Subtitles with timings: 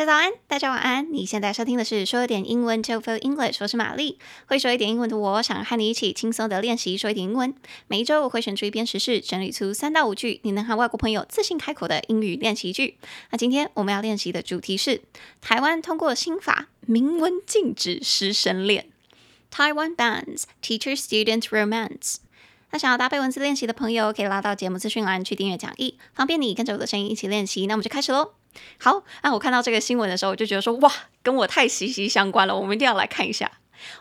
[0.00, 1.12] 家早安，大家晚安。
[1.12, 4.18] 你现在收听的是说点英文就 Feel English，我是玛丽。
[4.46, 7.54] 会说一点英文的我，想和你一起轻松的练习说一点英文。
[7.86, 12.96] 每一周我会选出一篇时事，整理出三到五句你能和外国朋友自信开口的英语练习句。
[13.30, 15.02] 那今天我们要练习的主题是
[15.42, 18.86] 台湾通过新法，明文禁止师生恋。
[19.52, 22.16] Taiwan bans teacher-student romance。
[22.70, 27.66] 那想要搭配文字练习的朋友，可以拉到节目资讯栏去订阅讲义，方便你跟着我的声音一起练习。
[27.66, 28.39] 那我们就开始喽。
[28.78, 33.50] 好，那我看到这个新闻的时候，我就觉得说，哇，跟我太息息相关了，我们一定要来看一下。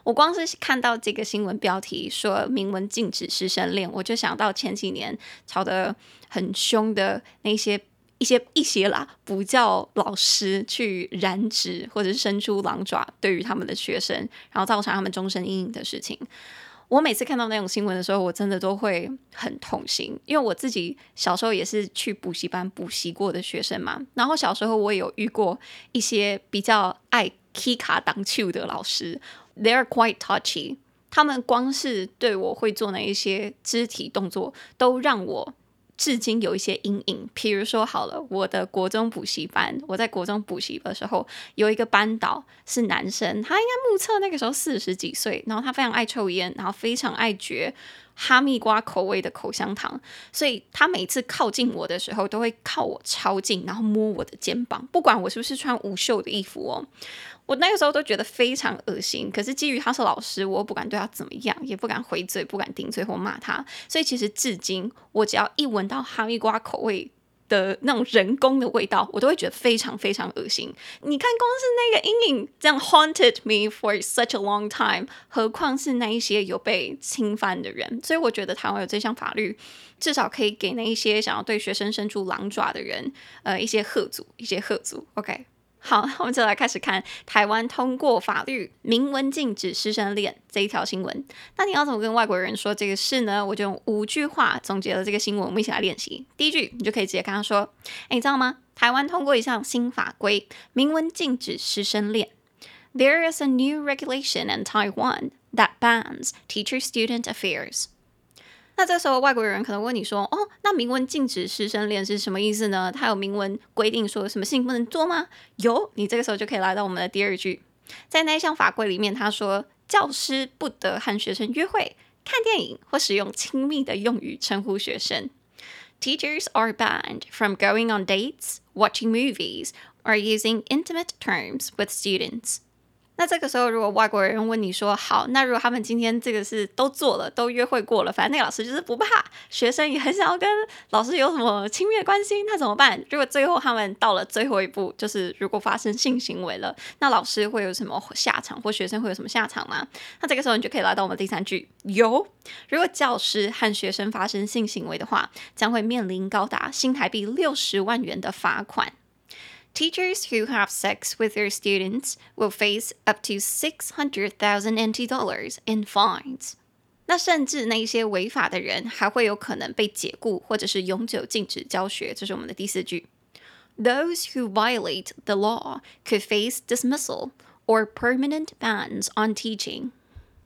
[0.03, 5.17] 我光是看到这个新闻标题说明文禁止师生恋，我就想到前几年
[5.47, 5.95] 吵得
[6.27, 7.79] 很凶的那些
[8.17, 14.17] 一些一些啦，不叫老师去染指或者是伸出狼爪，对于他们的学生，
[14.51, 16.19] 然后造成他们终身阴影的事情。
[16.89, 24.05] 我每次看到那种新闻的时候，我真的都会很痛心，因为我自己小时候也是去补习班补习过的学生嘛。
[24.15, 25.57] 然后小时候我也有遇过
[25.91, 29.21] 一些比较爱 K 卡当 Q 的老师
[29.55, 30.77] ，They're quite touchy。
[31.11, 35.53] 他们光是对我会做那一些肢体动作，都让我。
[35.99, 47.73] 至今有一些阴影，譬如说好了，我的国中补习班，我在国中补习的时候，有一个班导是男生，他应该目测那个时候四十几岁，然后他非常爱抽烟，然后非常爱嚼
[48.21, 49.97] 哈密瓜口味的口香糖，
[50.33, 56.85] 所以他每次靠近我的时候，都会靠我超近，然后摸我的肩膀，不管我是不是穿无袖的衣服哦。
[57.45, 63.65] 我那个时候都觉得非常恶心，可是基于他是老师，我不敢对他怎么样，也不敢回嘴，不敢顶嘴或骂他。
[63.87, 67.09] 所以其实至今，我只要一闻到哈密瓜口味
[67.49, 70.73] 的那种人工的味道，我都会觉得非常非常恶心。
[71.01, 77.99] 你看，光是那个阴影这样 haunted me for such a long time，何况是那一些有被侵犯的人。
[78.01, 79.57] 所以我觉得台湾有这项法律，
[79.99, 83.11] 至少可以给那一些想要对学生伸出狼爪的人，
[83.43, 85.05] 呃，一些贺阻，一些贺阻。
[85.15, 85.45] OK。
[85.81, 91.25] 好，我们就来开始看台湾通过法律明文禁止师生恋这一条新闻。
[91.57, 93.45] 那你要怎么跟外国人说这个事呢？
[93.45, 96.25] 我就用五句话总结了这个新闻，我们一起来练习。
[96.35, 97.73] 第一句，你就可以直接跟他说
[98.09, 98.57] ：“哎，你知道吗？
[98.75, 102.29] 台湾通过一项新法规，明文禁止师生恋。
[102.93, 107.85] There is a new regulation in Taiwan that bans teacher-student affairs.”
[108.79, 112.89] 那这时候外国人可能问你说：“哦，那明文禁止师生恋是什么意思呢？
[112.89, 117.61] 他有明文规定说什么事情不能做吗？”有，你这个时候就可以来到我们的第二句，
[118.07, 125.29] 在那一项法规里面，他说教师不得和学生约会、看电影或使用亲密的用语称呼学生。
[125.99, 129.71] Teachers are banned from going on dates, watching movies,
[130.05, 132.59] or using intimate terms with students.
[133.19, 139.05] 那这个时候，如果外国人问你说好，那如果他们今天这个是都做了，都约会过了，反正那个老师就是不怕，
[139.49, 140.49] 学生也很想要跟
[140.91, 142.97] 老师有什么亲密关系，那怎么办？
[143.09, 149.85] 如果最后他们到了最后一步，就是如果发生性行为了，那老师会有什么下场，或学生会有什么下场吗？
[150.21, 152.25] 那这个时候你就可以来到我们第三句，有，
[152.69, 158.93] 如果教师和学生发生性行为的话，将会面临高达新台币六十万元的罚款。
[159.74, 165.56] Teachers who have sex with their students will face up to six hundred thousand NT dollars
[165.66, 166.52] in fines。
[167.06, 172.14] 那甚至那一些违法的人还会有可能被解雇，或者是永久禁止教学。
[172.14, 173.06] 这是我们的第四句。
[173.76, 177.32] Those who violate the law could face dismissal
[177.66, 179.90] or permanent bans on teaching.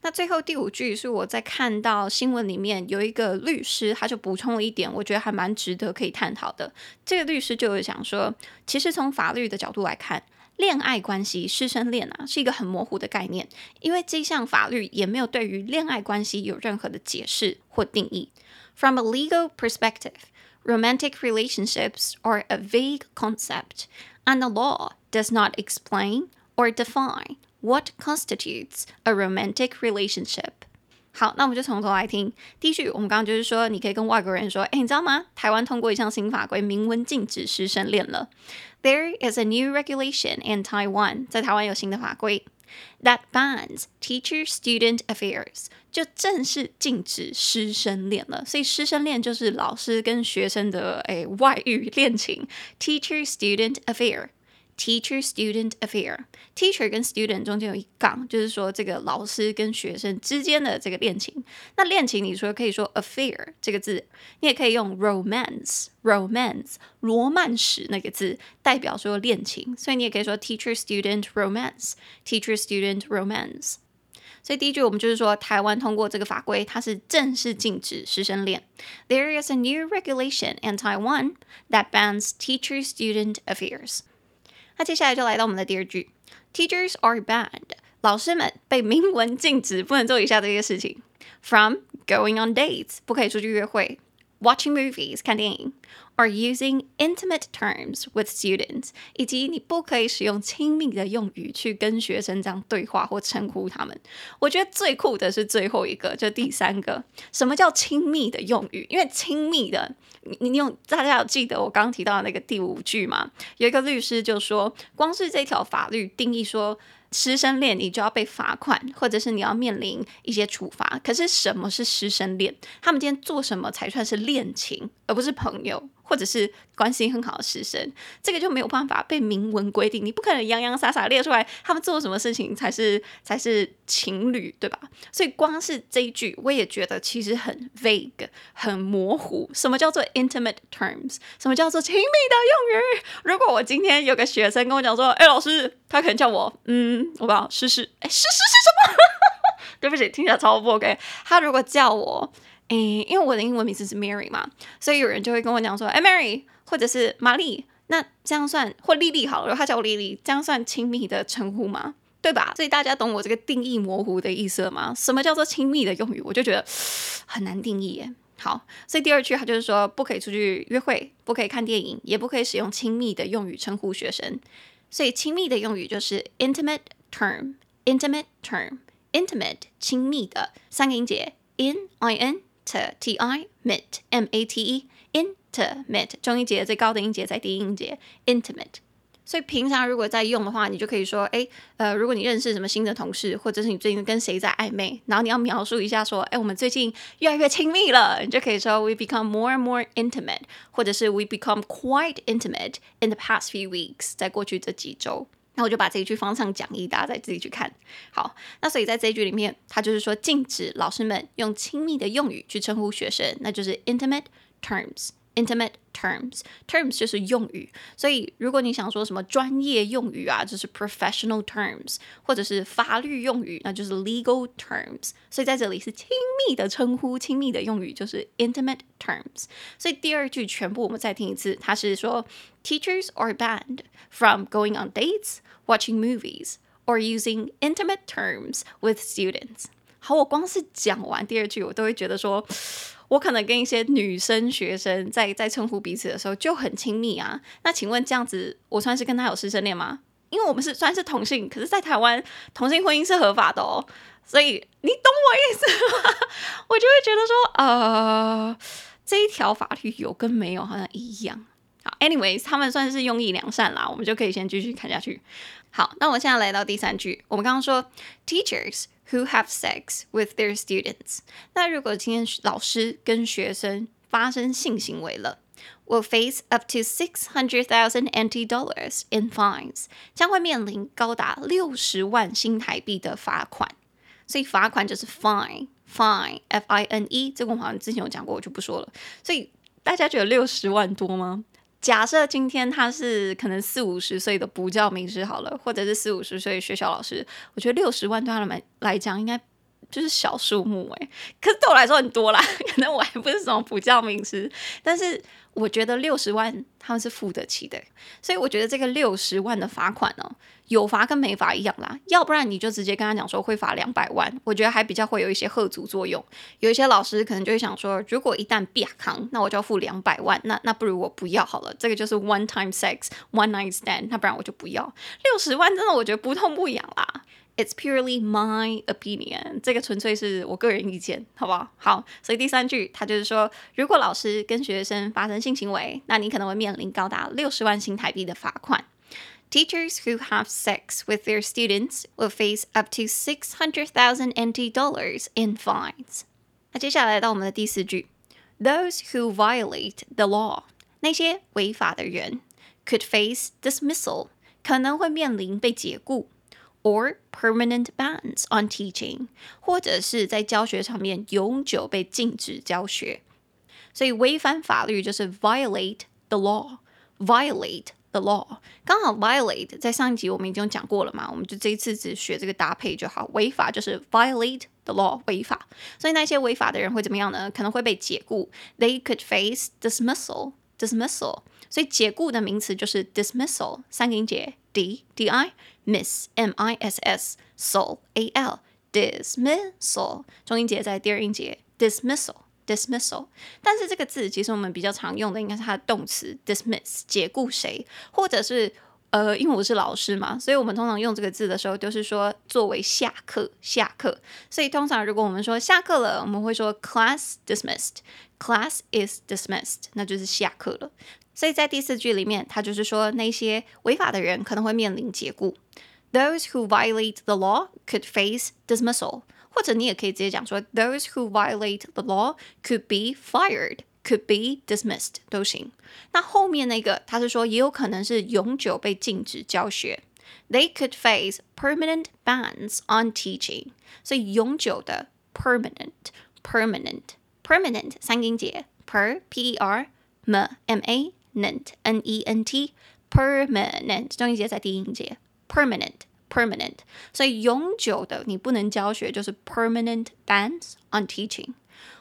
[0.04, 6.72] 那最后第五句是我在看到新闻里面有一个律师，他就补充了一点，我觉得还蛮值得可以探讨的。
[7.06, 8.36] 这个律师就是想说，
[8.68, 10.22] 其实从法律的角度来看，
[10.58, 13.48] 恋爱关系、师生恋啊，是一个很模糊的概念，
[13.80, 18.30] 因为这项法律也没有对于恋爱关系有任何的解释或定义。
[18.76, 20.28] From a legal perspective,
[20.66, 23.86] romantic relationships are a vague concept,
[24.26, 26.28] and the law does not explain
[26.58, 27.38] or define.
[27.63, 30.53] What constitutes a romantic relationship？
[31.11, 32.33] 好，那我们就从头来听。
[32.61, 35.27] 第一句，我们刚刚就是说，你可以跟外国人说，哎，你知道吗？
[35.35, 38.29] 台湾通过一项新法规，明文禁止师生恋了。
[38.83, 42.45] There is a new regulation in Taiwan，在台湾有新的法规，
[43.03, 48.45] that bans teacher-student affairs，就正式禁止师生恋了。
[48.45, 52.47] 所以师生恋就是老师跟学生的哎外遇恋情，
[52.79, 54.29] teacher-student affair。
[54.79, 61.43] Teacher-student affair，teacher 跟 student 中间有一杠，就是说这个老师跟学生之间的这个恋情。
[61.77, 64.07] 那恋情，你说可以说 affair 这个字，
[64.39, 73.79] 你也可以用 romance，romance 罗曼史那个字代表说恋情，所以你也可以说 teacher-student romance，teacher-student romance。
[74.45, 78.63] 所以第一句我们就是说，台湾通过这个法规，它是正式禁止师生恋。
[79.09, 81.35] There is a new regulation in Taiwan
[81.71, 84.03] that bans teacher-student affairs。
[84.77, 86.11] 那接下来就来到我们的第二句：
[86.55, 90.99] Teachers are banned，老师们被明文禁止不能做以下这些事情：
[91.43, 91.77] from
[92.07, 93.99] going on dates，不可以出去约会；
[94.41, 95.73] watching movies，看电影。
[96.16, 104.00] Are using intimate terms with students，以及你不可以使用亲密的用语去跟学生这样对话或称呼他们。
[104.38, 108.86] 我觉得最酷的是最后一个，就第三个，什么叫亲密的用语？
[108.92, 113.32] 因为亲密的，你你用大家有记得我刚刚提到的那个第五句吗？
[113.58, 116.78] 有一个律师就说，光是这条法律定义说。
[117.14, 121.00] 师生恋，你就要被罚款，或者是你要面临一些处罚。
[121.04, 122.54] 可是什么是师生恋？
[122.82, 125.88] 他们今天做什么才算是恋情，而不是朋友？
[126.06, 130.06] 或者是关系很好的师生，这个就没有办法被明文规定。
[130.06, 134.78] 你不可能洋洋洒洒列出来，他们做什么事情才是才是情侣，对吧？
[135.14, 139.50] 所以光是这一句，我也觉得其实很 vague，很模糊。
[139.54, 141.16] 什么叫做 intimate terms？
[141.40, 143.04] 什么叫做亲密的用语？
[143.24, 148.98] 如果我今天有个学生跟我讲说，哎，老师，他可能叫我，嗯，我不知道，诗诗，哎，诗诗是什么？
[149.80, 150.98] 对不起，听起来超不 OK。
[151.26, 152.32] 他如果叫我。
[152.70, 161.94] 诶，因为我的英文名字是 Mary 嘛，所以有人就会跟我讲说，哎，Mary，或者是玛丽，那这样算或丽丽好了，如果他叫我丽丽，这样算亲密的称呼吗？
[162.22, 162.54] 对吧？
[162.56, 164.94] 所以大家懂我这个定义模糊的意思了吗？
[164.96, 166.22] 什么叫做亲密的用语？
[166.22, 166.66] 我就觉得
[167.26, 168.10] 很难定义耶。
[168.40, 174.40] 好，所以第二句他就是说，不可以出去约会，不可以看电影，也不可以使用亲密的用语称呼学生。
[174.94, 176.82] 所以亲密的用语就是 intimate
[177.12, 182.54] term，intimate term，intimate 亲密的三个音节 in i n。
[182.66, 188.76] t t i mit m a t e intimate 中音节最高的音节在第一音节 intimate，
[189.26, 191.48] 所以平常如果在用的话，你就可以说，哎，
[191.78, 200.42] 呃，如果你认识什么新的同事，或者是你最近跟谁在暧昧，然后你要描述一下说，哎，我们最近越来越亲密了，你就可以说 we become more and more intimate，
[200.72, 205.28] 或者是 we become quite intimate in the past few weeks，在过去这几周。
[205.56, 207.72] 那我就把这一句放上讲义，大家再自己去看。
[208.10, 214.24] 好，那所以在这一句里面，它就是说禁止老师们用亲密的用语去称呼学生，那就是 intimate
[214.64, 215.10] terms。
[215.35, 217.71] intimate terms，terms 就是用语。
[217.97, 225.11] 所以如果你想说什么专业用语啊，就是 professional terms，或者是法律用语，那就是 legal terms。
[225.31, 226.09] 所以在这里是亲
[226.49, 229.45] 密的称呼，亲密的用语就是 intimate terms。
[229.79, 232.27] 所以第二句全部我们再听一次，它是说。
[232.65, 239.67] Teachers are banned from going on dates, watching movies, or using intimate terms with students.
[240.01, 242.47] 好，我光是讲完第二句，我都会觉得说，
[243.14, 247.40] 我可能跟一些女生学生在在称呼彼此的时候就很亲密啊。
[247.64, 250.00] 那请问这样子，我算是跟他有师生恋吗？
[250.32, 252.24] 因为我们是算是同性，可是在台湾
[252.56, 253.86] 同性婚姻是合法的哦。
[254.26, 256.16] 所以你懂我意思吗？
[256.68, 258.58] 我就会觉得说，呃，
[259.06, 261.46] 这一条法律有跟没有好像一样。
[261.84, 265.22] 好，anyways，他们算是用意良善啦，我们就可以先继续看下去。
[265.76, 267.90] 好，那我现在来到第三句，我们刚刚说
[268.28, 271.22] teachers who have sex with their students，
[271.56, 275.40] 那如果今天老师跟学生发生性行为了
[275.88, 283.68] ，will face up to six hundred thousand NT dollars in fines，将会面临高达六十万新台币的罚款。
[284.28, 288.94] 所以罚款就是 fine，fine，f i n e，这个我好像之前有讲过，我就不说了。
[289.24, 289.50] 所以
[289.82, 291.44] 大家觉得六十万多吗？
[291.84, 299.38] 假设今天他是可能四五十岁的不教名师好了，或者是四五十岁学校老师，我觉得六十万对他们来讲应该
[299.94, 301.10] 就是小数目诶，
[301.40, 302.42] 可是对我来说很多啦，
[302.76, 305.22] 可能我还不是什么普教名师，但是。
[305.56, 307.80] 我觉得六十万他们是付得起的，
[308.24, 310.32] 所以我觉得这个六十万的罚款哦，
[310.70, 311.96] 有罚跟没罚一样啦。
[312.08, 316.26] 要不然你就直接跟他讲说会罚两百万，我觉得还比较会有一些吓阻作用。
[316.58, 321.72] 有一些老师可能就会想说，如果一旦变康，那我就要付两百万，那那不如我不要好了。
[321.78, 324.82] 这个就是 one time sex one night stand，那不然我就不要。
[325.24, 327.22] 六十万真的我觉得不痛不痒啦。
[327.57, 331.69] It's purely my opinion，这个纯粹是我个人意见，好不好？
[331.77, 338.85] 好，所以第三句他就是说，如果老师跟学生发生性行为，那你可能会面临高达六十万新台币的罚款。
[339.51, 345.27] Teachers who have sex with their students will face up to six hundred thousand NT dollars
[345.35, 346.21] in fines。
[346.73, 348.07] 那接下来到我们的第四句，
[348.61, 350.65] Those who violate the law，
[351.01, 352.41] 那些违法的人，
[352.87, 354.29] could face dismissal，
[354.63, 356.29] 可能会面临被解雇。
[356.83, 359.27] or permanent bans on teaching，
[359.61, 363.23] 或者是在教学上面永久被禁止教学。
[363.93, 368.59] 所以违反法律就是 violate the law，violate the law。
[368.85, 373.29] 刚好 violate 在上一集我们已经讲过了嘛，我们就这一次只学这个搭配就好。
[373.35, 375.67] 违法就是 violate the law，违法。
[375.99, 377.51] 所以那些违法的人会怎么样呢？
[377.51, 378.49] 可能会被解雇，
[378.79, 381.43] they could face dismissal，dismissal。
[381.69, 384.55] 所以解雇的名词就是 dismissal，三个音节。
[384.71, 385.55] D D I
[385.86, 388.60] miss M I S s soul A L
[388.92, 392.36] dismissal，重音节在第二音节 dismissal
[392.66, 393.28] dismissal。
[393.62, 398.72] 但是这个字其实我们比较常用的应该是它的动词 dismiss 解雇谁，或者是
[399.10, 404.20] 呃，因为我是老师嘛，所以我们通常用这个字的时候都是说作为下课下课。
[404.50, 410.90] 所以通常如果我们说下课了，我们会说 class dismissed，class is dismissed，那就是下课了。
[411.35, 415.55] 所以在第四句里面，他就是说那些违法的人可能会面临解雇。
[416.13, 424.25] Those who violate the law could face dismissal，或者你也可以直接讲说，Those who violate the law could be fired, could
[424.27, 425.71] be dismissed 都行。
[426.13, 430.03] 那后面那个他是说也有可能是永久被禁止教学，
[430.51, 433.69] They could face permanent bans on teaching。
[434.03, 435.93] 所以永久的 permanent
[436.43, 437.03] permanent
[437.45, 439.91] permanent 三音节 per p e r
[440.25, 442.72] m m a nentnt
[443.10, 445.18] permanent 重音节在第一音节。
[445.48, 445.92] permanent
[446.30, 446.78] permanent，
[447.14, 451.50] 所以永久的你不能教学就是 permanent bans on teaching。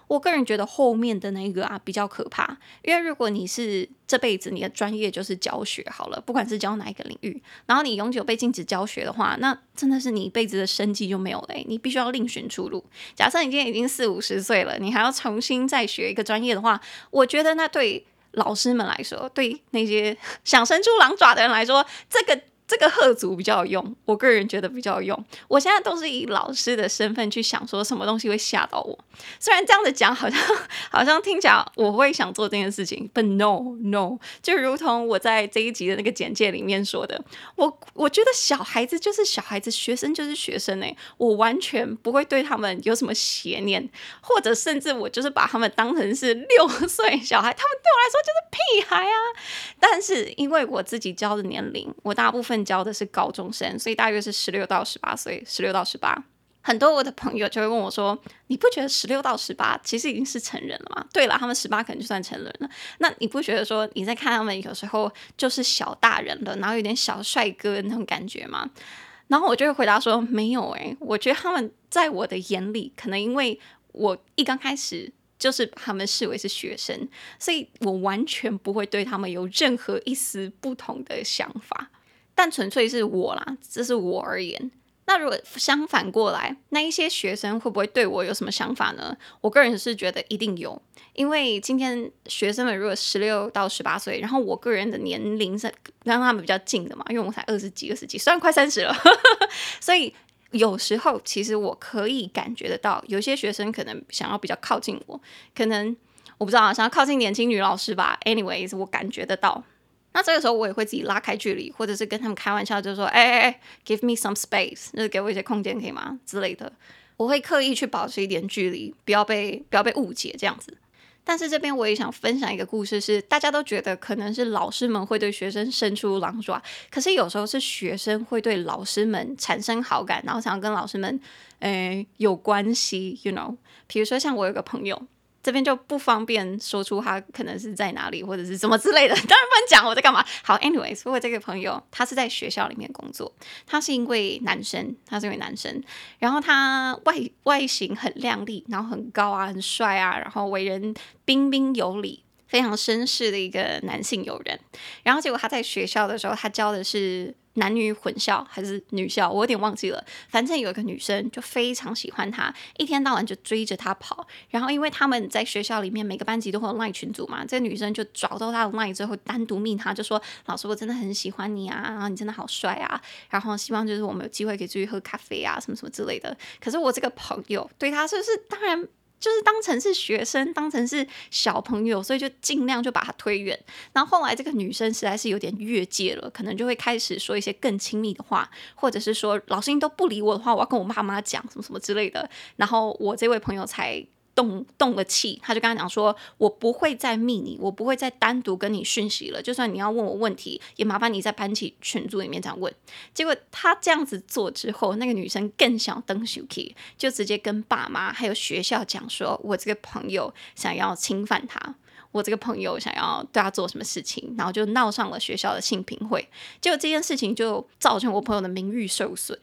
[0.08, 12.84] 我个人觉得后面的那个啊比较可怕，因为如果你是这辈子你的专业就是教学好了，不管是教哪一个领域，然后你永久被禁止教学的话，那真的是你一辈子的生计就没有了，你必须要另寻出路。
[13.14, 22.40] 假设你今天已经四五十岁了，你还要重新再学一个专业的话，我觉得那对老师们来说，对那些 想伸出狼爪的人来说，这个。
[22.72, 25.24] 这个贺族比较有用，我个人觉得比较有用。
[25.46, 28.98] 我现在都是以老师的身份去想，说什么东西会吓到我。
[29.38, 30.40] 虽然这样子讲，好像
[30.90, 37.22] 好像听起来我会想做这件事情，but no no，就如同我在这一集的那个简介里面说的，
[37.56, 43.86] 我我觉得小孩子就是小孩子，学生就是学生诶，我完全不会对他们有什么邪念，
[44.22, 49.18] 或者甚至我就是把他们当成是 六岁小孩，他们对我来说就是屁孩啊。
[49.78, 52.61] 但是因为我自己教的年龄，我大部分。
[52.64, 56.24] 教的是高中生，所以大约是十六到十八岁，十六到十八。
[56.60, 58.16] 很多我的朋友就会问我说
[58.46, 62.70] ：“你不觉得十六到十八其实已经是成人了吗？”对了，他们十八可能就算成人了。
[62.98, 68.70] 那你不觉得说你在看他们有时候就是小大人了，然后有点小帅哥那种感觉吗？
[69.26, 73.58] 然后我就会回答说：“没有诶，我觉得他们在我的眼里，可能因为
[73.92, 81.90] 我一刚开始。”就是他们视为是学生，所以我完全不会对他们有任何一丝不同的想法。
[82.34, 84.70] 但纯粹是我啦，这是我而言。
[85.04, 89.14] 那如果相反过来，那一些学生会不会对我有什么想法呢？
[89.40, 90.80] 我个人是觉得一定有，
[91.14, 95.66] 因为今天学生们如果十六到十八岁，然后我个人的年龄是
[96.04, 98.94] 跟他们比较近的嘛，因为我才二十几、二十几，虽然快三十了，
[99.80, 100.14] 所以
[100.52, 105.20] 有时候其实我可以感觉得到，有些学生可能想要比较靠近我，
[105.54, 105.94] 可能
[106.38, 108.18] 我不知道想要靠近年轻女老师吧。
[108.24, 109.64] Anyways，我感觉得到。
[110.14, 116.20] 那这个时候我也会自己拉开距离，或者是跟他们开玩笑，就说，哎哎哎，give me some space，就是给我一些空间，可以吗？
[116.26, 116.70] 之类的，
[117.16, 120.76] 我会刻意去保持一点距离，不要被不要被误解这样子。
[121.24, 131.20] 但是这边我也想分享一个故事是，是大家都觉得可能是老师们会对学生伸出狼爪，可是有时候是学生会对老师们产生好感，然后想要跟老师们，
[131.60, 135.00] 诶有关系，you know，比如说像我有个朋友。
[135.42, 140.24] 这边就不方便说出他可能是在哪里或者是什么之类的，当然不能讲我在干嘛。
[140.44, 143.32] 好，anyways，如果这个朋友他是在学校里面工作，
[143.66, 145.82] 他是一位男生，他是一位男生，
[146.18, 150.94] 然后他外外形很靓丽，然后很高啊，很帅啊，然后为人
[151.24, 152.22] 彬彬有礼。
[152.52, 154.60] 非常绅士的一个男性友人，
[155.02, 160.04] 然后结果他在学校的时候，他教的是男女混校还是女校，我有点忘记了。
[160.28, 164.26] 反正有一个女生就非常喜欢他，一天到晚就追着他跑。
[164.50, 178.86] 然后因为他们在学校里面每个班级都会有 LINE 群组嘛，这个女生就找到他的 LINE 之后，单独命他，就说：“老师，我真的很喜欢你啊，然后你真的好帅啊，然后希望就是我们有机会可以出去喝咖啡啊，什么什么之类的。”可是我这个朋友对他是不是当然？
[179.22, 183.56] 就是当成是学生，当成是小朋友，所以就尽量就把他推远。
[183.92, 192.28] 然后后来这个女生实在是有点越界了，可能就会开始说一些更亲密的话，或者是说老师你都不理我的话，我要跟我爸妈讲什么什么之类的。
[192.56, 194.04] 然后我这位朋友才。
[194.34, 199.42] 动动了气，他就跟他讲说：“我不会再密你，我不会再单独跟你讯息了。
[199.42, 202.72] 就算你要问我问题，也麻烦你在班级群组里面这样问。”
[203.12, 211.74] 结果他这样子做之后，那个女生更想登手机，就直接跟爸妈还有学校讲说：“我这个朋友想要侵犯他，
[212.10, 216.26] 我这个朋友想要对他做什么事情。”然后就闹上了学校的性平会。
[216.60, 219.38] 结果这件事情就造成我朋友的名誉受损。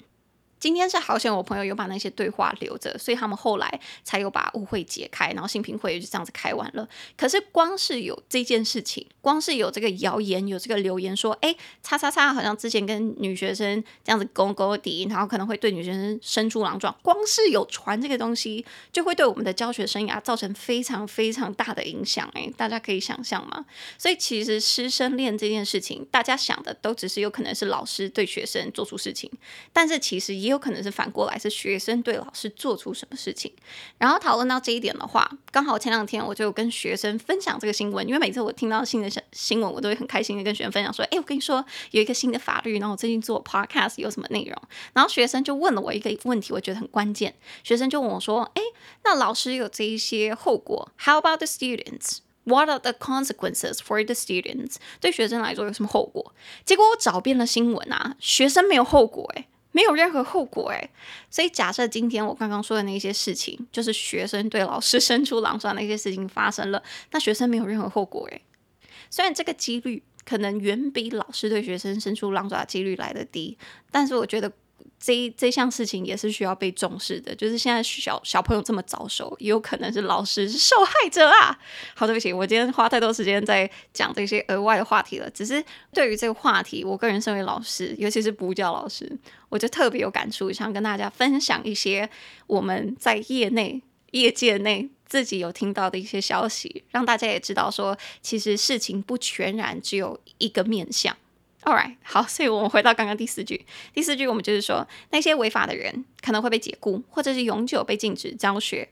[0.60, 6.86] 今天是好险，我朋友有把那些对话留着，所以他们后来才有把误会解开，然后新品会就这样子开完了。
[7.16, 22.30] 可是光是有这件事情，光是有这个谣言，有这个留言说，哎，叉叉叉好像之前跟女学生这样子勾勾搭，然后可能会对女学生伸出狼爪，光是有传这个东西，就会对我们的教学生涯造成非常非常大的影响。
[22.34, 23.66] 哎，大家可以想象吗？
[23.98, 29.32] 所以其实师生恋这件事情，大家想的都只是有可能是老师对学生做出事情，
[29.72, 30.49] 但是其实也。
[30.50, 33.54] 也有可能是反过来，是学生对老师做出什么事情。
[34.00, 44.60] 然后讨论到这一点的话，刚好前两天我就跟学生分享这个新闻，因为每次我听到新的新闻，我都会很开心的跟学生分享说：“哎，我跟你说有一个新的法律，然后我最近做 podcast 有什么内容。”
[44.94, 47.36] 然后学生就问了我一个问题，我觉得很关键。
[47.64, 48.62] 学生就问我说：“哎，
[49.04, 52.20] 那老师有这一些后果？How about the students?
[52.46, 56.34] What are the consequences for the students？” 对学生来说有什么后果？
[56.66, 59.48] 结果我找遍了新闻啊，学生没有后果诶。
[59.72, 60.90] 没有任何后果诶，
[61.30, 68.42] 所以假设今天我刚刚说的那些事情，就是学生对老师伸出狼爪那些事情发生了，那学生没有任何后果诶。
[69.10, 73.58] 虽然这个几率可能远比老师对学生伸出狼爪几率来的低，
[73.92, 74.52] 但是我觉得。
[75.00, 81.58] 这这项事情也是需要被重视的，就是现在小小朋友这么早熟，也有可能是老师是受害者啊。
[81.96, 85.30] 好，对不起，我今天花太多时间在讲这些额外的话题了。
[85.30, 85.64] 只是
[85.94, 89.10] 对于这个话题，我个人身为老师，尤其是补教老师，
[89.48, 92.10] 我就特别有感触，想跟大家分享一些
[92.48, 101.16] 我们在业内、业界内自己有听到的一些消息，让大家也知道说，其实事情不全然只有一个面向。
[101.64, 103.66] All right，好，所以我们回到刚刚第四句。
[103.94, 108.90] 第四句我们就是说，那些违法的人可能会被解雇，或者是永久被禁止教学。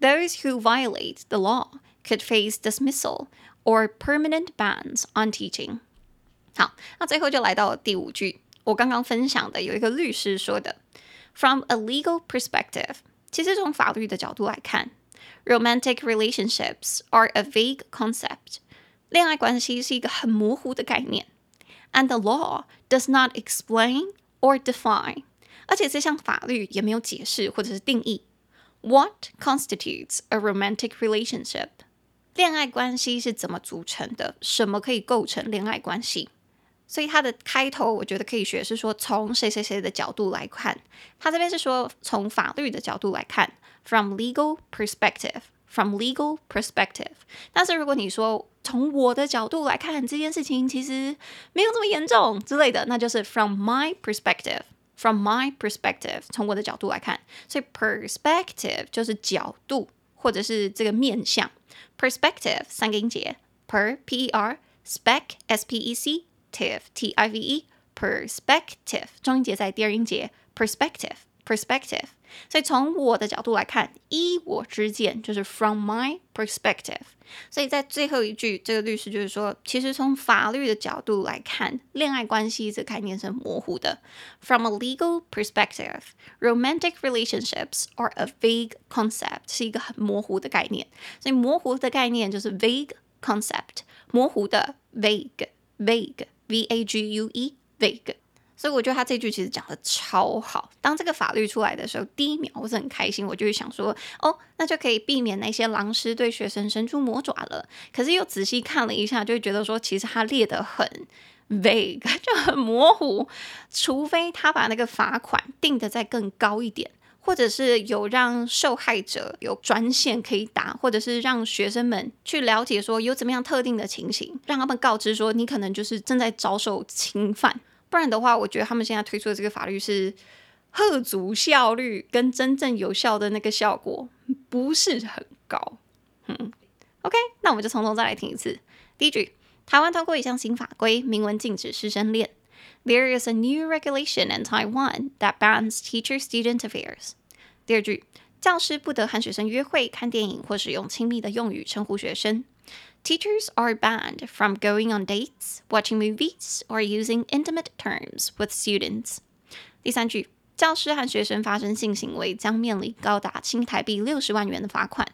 [0.00, 1.68] Those who violate the law
[2.04, 3.28] could face dismissal
[3.62, 5.78] or permanent bans on teaching。
[6.56, 8.40] 好，那最后就来到第五句。
[8.64, 10.76] 我刚刚分享的有一个律师说的
[11.32, 12.96] ：From a legal perspective，
[13.30, 14.90] 其实从法律的角度来看
[15.44, 18.58] ，romantic relationships are a vague concept。
[19.08, 21.26] 恋爱关系是一个很模糊的概念。
[21.91, 25.23] And the law does not explain or define，
[25.67, 28.23] 而且这项法律也没有解释或者是定义。
[28.81, 31.69] What constitutes a romantic relationship？
[32.35, 34.35] 恋爱关系是怎么组成的？
[34.41, 36.29] 什么可以构成恋爱关系？
[36.87, 40.77] 所以它的开头我觉得可以学是说，从谁谁谁的角度来看，
[41.17, 45.41] 他这边是说从法律的角度来看，from legal perspective。
[45.69, 47.11] From legal perspective，
[47.51, 51.15] 但是如果你说从我的角度来看这件事情其实
[51.51, 61.51] 没有这么严重之类的，那就是 from my perspective。From my perspective，从我的角度来看，所以 perspective 就是角度或者是这个面向。
[61.99, 63.35] Perspective 三个音节，
[63.67, 64.57] per p e r
[64.87, 71.17] spec s p e c tive t i v e perspective 中音节在第二音节 perspective
[71.49, 72.05] perspective。
[72.49, 76.99] 所以从我的角度来看，依我之见，就是 from my perspective。
[77.49, 83.99] 所以在最后一句，这个律师就是说，其实从法律的角度来看，恋爱关系这个概念是模糊的。
[84.41, 86.01] From a legal perspective,
[86.39, 90.87] romantic relationships are a vague concept，是一个很模糊的概念。
[91.19, 98.15] 所以模糊的概念就是 vague concept，模糊的 vague，vague，v a g u e，vague。
[98.60, 100.68] 所以我觉得他这句其实讲得超好。
[100.82, 107.66] 当这个法律出来的时候，第一秒我是很开心，我就会想说，哦，那就可以避免那些狼师对学生伸出魔爪了。
[107.90, 110.86] 可是又仔细看了一下，就会觉得说，其实他列得很
[111.48, 113.26] vague， 就很模糊。
[113.72, 127.58] 除非他把那个罚款定得再更高一点，或者是有让受害者有专线可以打，或者是让学生们去了解说有怎么样特定的情形，让他们告知说你可能就是正在遭受侵犯。
[127.90, 130.14] 不然的话，我觉得他们现在推出的这个法律是
[130.72, 134.08] 吓阻效率跟真正有效的那个效果
[134.48, 135.78] 不是很高。
[136.28, 136.52] 嗯
[137.02, 138.60] ，OK，那我们就从头再来听一次。
[138.96, 139.34] 第一句，
[139.66, 142.30] 台湾通过一项新法规，明文禁止师生恋。
[142.84, 147.12] There is a new regulation in Taiwan that bans teacher-student affairs。
[147.66, 148.04] 第二句，
[148.40, 152.44] 教师不得和学生约会、看电影或使用亲密的用语称呼学生。
[153.03, 159.19] Teachers are banned from going on dates, watching movies, or using intimate terms with students.
[159.83, 165.07] 第三句，教师和学生发生性行为将面临高达新台币六十万元的罚款。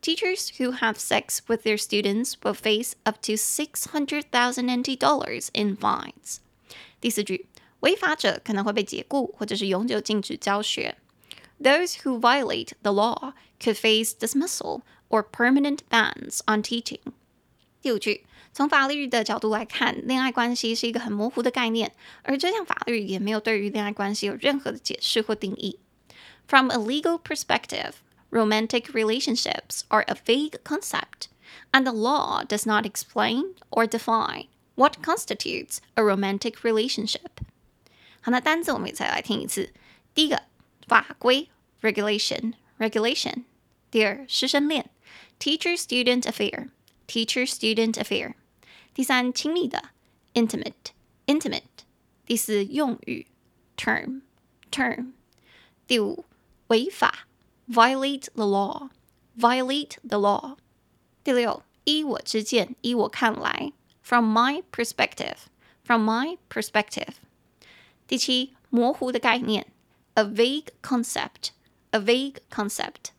[0.00, 4.96] Teachers who have sex with their students will face up to six hundred thousand NT
[4.96, 6.36] dollars in fines.
[7.00, 7.46] 第四句，
[7.80, 10.96] 违法者可能会被解雇或者是永久禁止教学。
[11.60, 17.00] Those who violate the law could face dismissal or permanent bans on teaching.
[17.80, 25.78] 第五句，从法律的角度来看，恋爱关系是一个很模糊的概念，而这项法律也没有对于恋爱关系有任何的解释或定义。
[26.48, 27.92] From a legal perspective,
[28.30, 31.28] romantic relationships are a vague concept,
[31.72, 37.30] and the law does not explain or define what constitutes a romantic relationship.
[38.20, 39.72] 好，那单字我们也再来听一次。
[40.14, 40.42] 第一个，
[40.88, 41.48] 法规
[41.82, 43.44] regulation regulation。
[43.90, 44.90] 第二，师生恋 teacher
[45.38, 46.68] student affair
[47.06, 48.34] teacher student affair。
[48.94, 49.90] 第三，亲密的
[50.34, 50.92] intimate
[51.26, 51.62] intimate。
[52.26, 53.26] 第四，用语
[53.76, 54.22] term
[54.70, 55.12] term。
[55.86, 56.24] 第五，
[56.68, 57.28] 违法
[57.68, 58.90] violate the law
[59.38, 60.56] violate the law。
[61.22, 65.36] 第六，依我之见，依我看来 from my perspective
[65.84, 67.14] from my perspective。
[68.08, 69.66] 第七，模糊的概念，
[70.14, 73.10] a vague concept，a vague concept。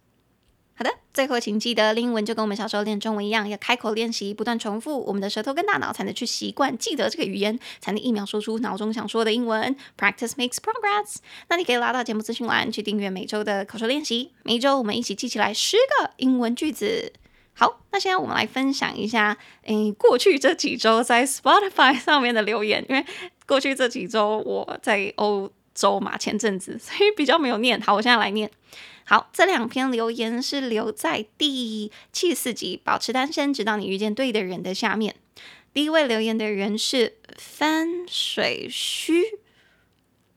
[0.75, 9.77] 好的，最后请记得，英文就跟我们小时候练中文一样，要开口练习，不断重复，我们的舌头跟大脑才能去习惯记得这个语言，才能一秒说出脑中想说的英文。
[9.99, 11.17] Practice makes progress。
[11.49, 17.13] 那你可以拉到节目资讯栏去订阅每周的口说练习，每周我们一起记起来十个英文句子。
[17.55, 23.05] 好，那现在我们来分享一下，诶，过去这几周在 Spotify 上面的留言，因为。
[23.45, 27.79] 过去这几周我在欧洲嘛，前阵子，所以比较没有念。
[27.83, 28.51] 好，我现在来念。
[29.05, 35.17] 好，这两篇留言是留在第七十四集《保持单身直到你遇见对的人》的下面。
[35.75, 39.23] 第一位留言的人是翻水须。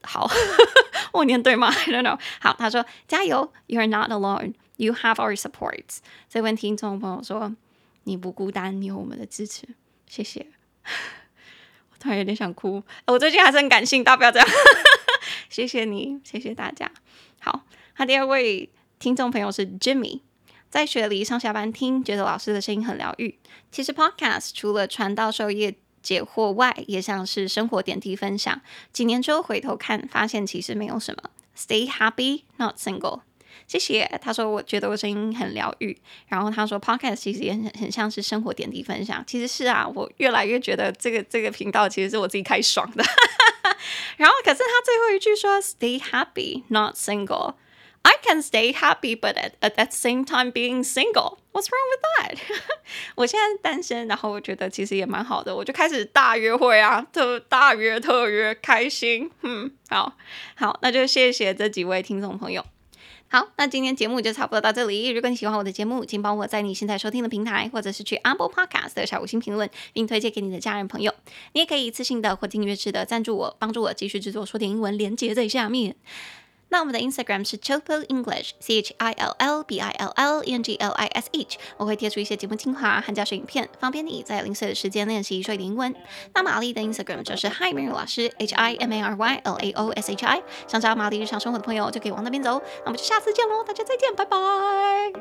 [0.01, 0.29] 好，
[1.13, 2.19] 我念对吗？I don't know。
[2.39, 4.53] 好，他说加油，You are not alone.
[4.77, 5.83] You have our support。
[6.29, 7.55] 这位听众朋友说
[8.03, 9.67] 你不孤单，你有我们的支持，
[10.07, 10.45] 谢谢。
[11.91, 14.47] 我突然有点想哭，我最近还是很感性，大不要这样。
[15.49, 16.91] 谢谢你，谢谢大家。
[17.95, 20.19] 他第二位听众朋友是 Jimmy，
[20.69, 23.39] 在雪梨上下班听，觉得老师的声音很疗愈。
[23.71, 28.61] 其实 Podcast 除了传道授业解惑外，也像是生活点滴分享。
[28.91, 31.29] 几年之后回头看，发现其实没有什么。
[31.57, 33.21] Stay happy, not single.
[33.65, 43.03] 谢谢，他说我觉得我声音很疗愈，然后他说 Podcast 其实也很很像是生活点滴分享，其实是啊，我越来越觉得这个这个频道其实是我自己开爽的。
[44.17, 47.55] 然后可是他最后一句说 Stay happy, not single.
[48.07, 51.39] I can stay happy, but at at that same time being single.
[51.51, 52.37] What's wrong with that?
[53.15, 59.31] 我现在单身，然后我觉得其实也蛮好的，我就开始大约会啊，特大约特约开心。
[59.41, 60.13] 嗯，好
[60.55, 62.63] 好，那就谢谢这几位听众朋友。
[63.27, 65.09] 好，那今天节目就差不多到这里。
[65.09, 71.11] 如果你喜欢我的节目，请帮我在你现在收听的平台，或者是去 Apple Podcast 的小五星评论，并推荐给你的家人朋友。
[71.53, 75.95] 你也可以一次性的或订阅式的赞助我，帮助我继续制作说点英文，连接在下面。
[76.75, 80.75] 那我们的 Instagram 是 Chill English，C H I L L B I L L E N G
[80.75, 85.95] L I S H，我会贴出一些节目精华和教学影片，方便你在零碎的时间练习说一点英文。
[86.33, 90.25] 那玛丽的 Instagram 就是 Hi Mary 老师，H I M A R Y L A O S H
[90.25, 92.61] I，想找玛丽日常生活的朋友就可以往那边走。
[92.79, 95.13] 那我们就下次见喽，大家再见，拜拜。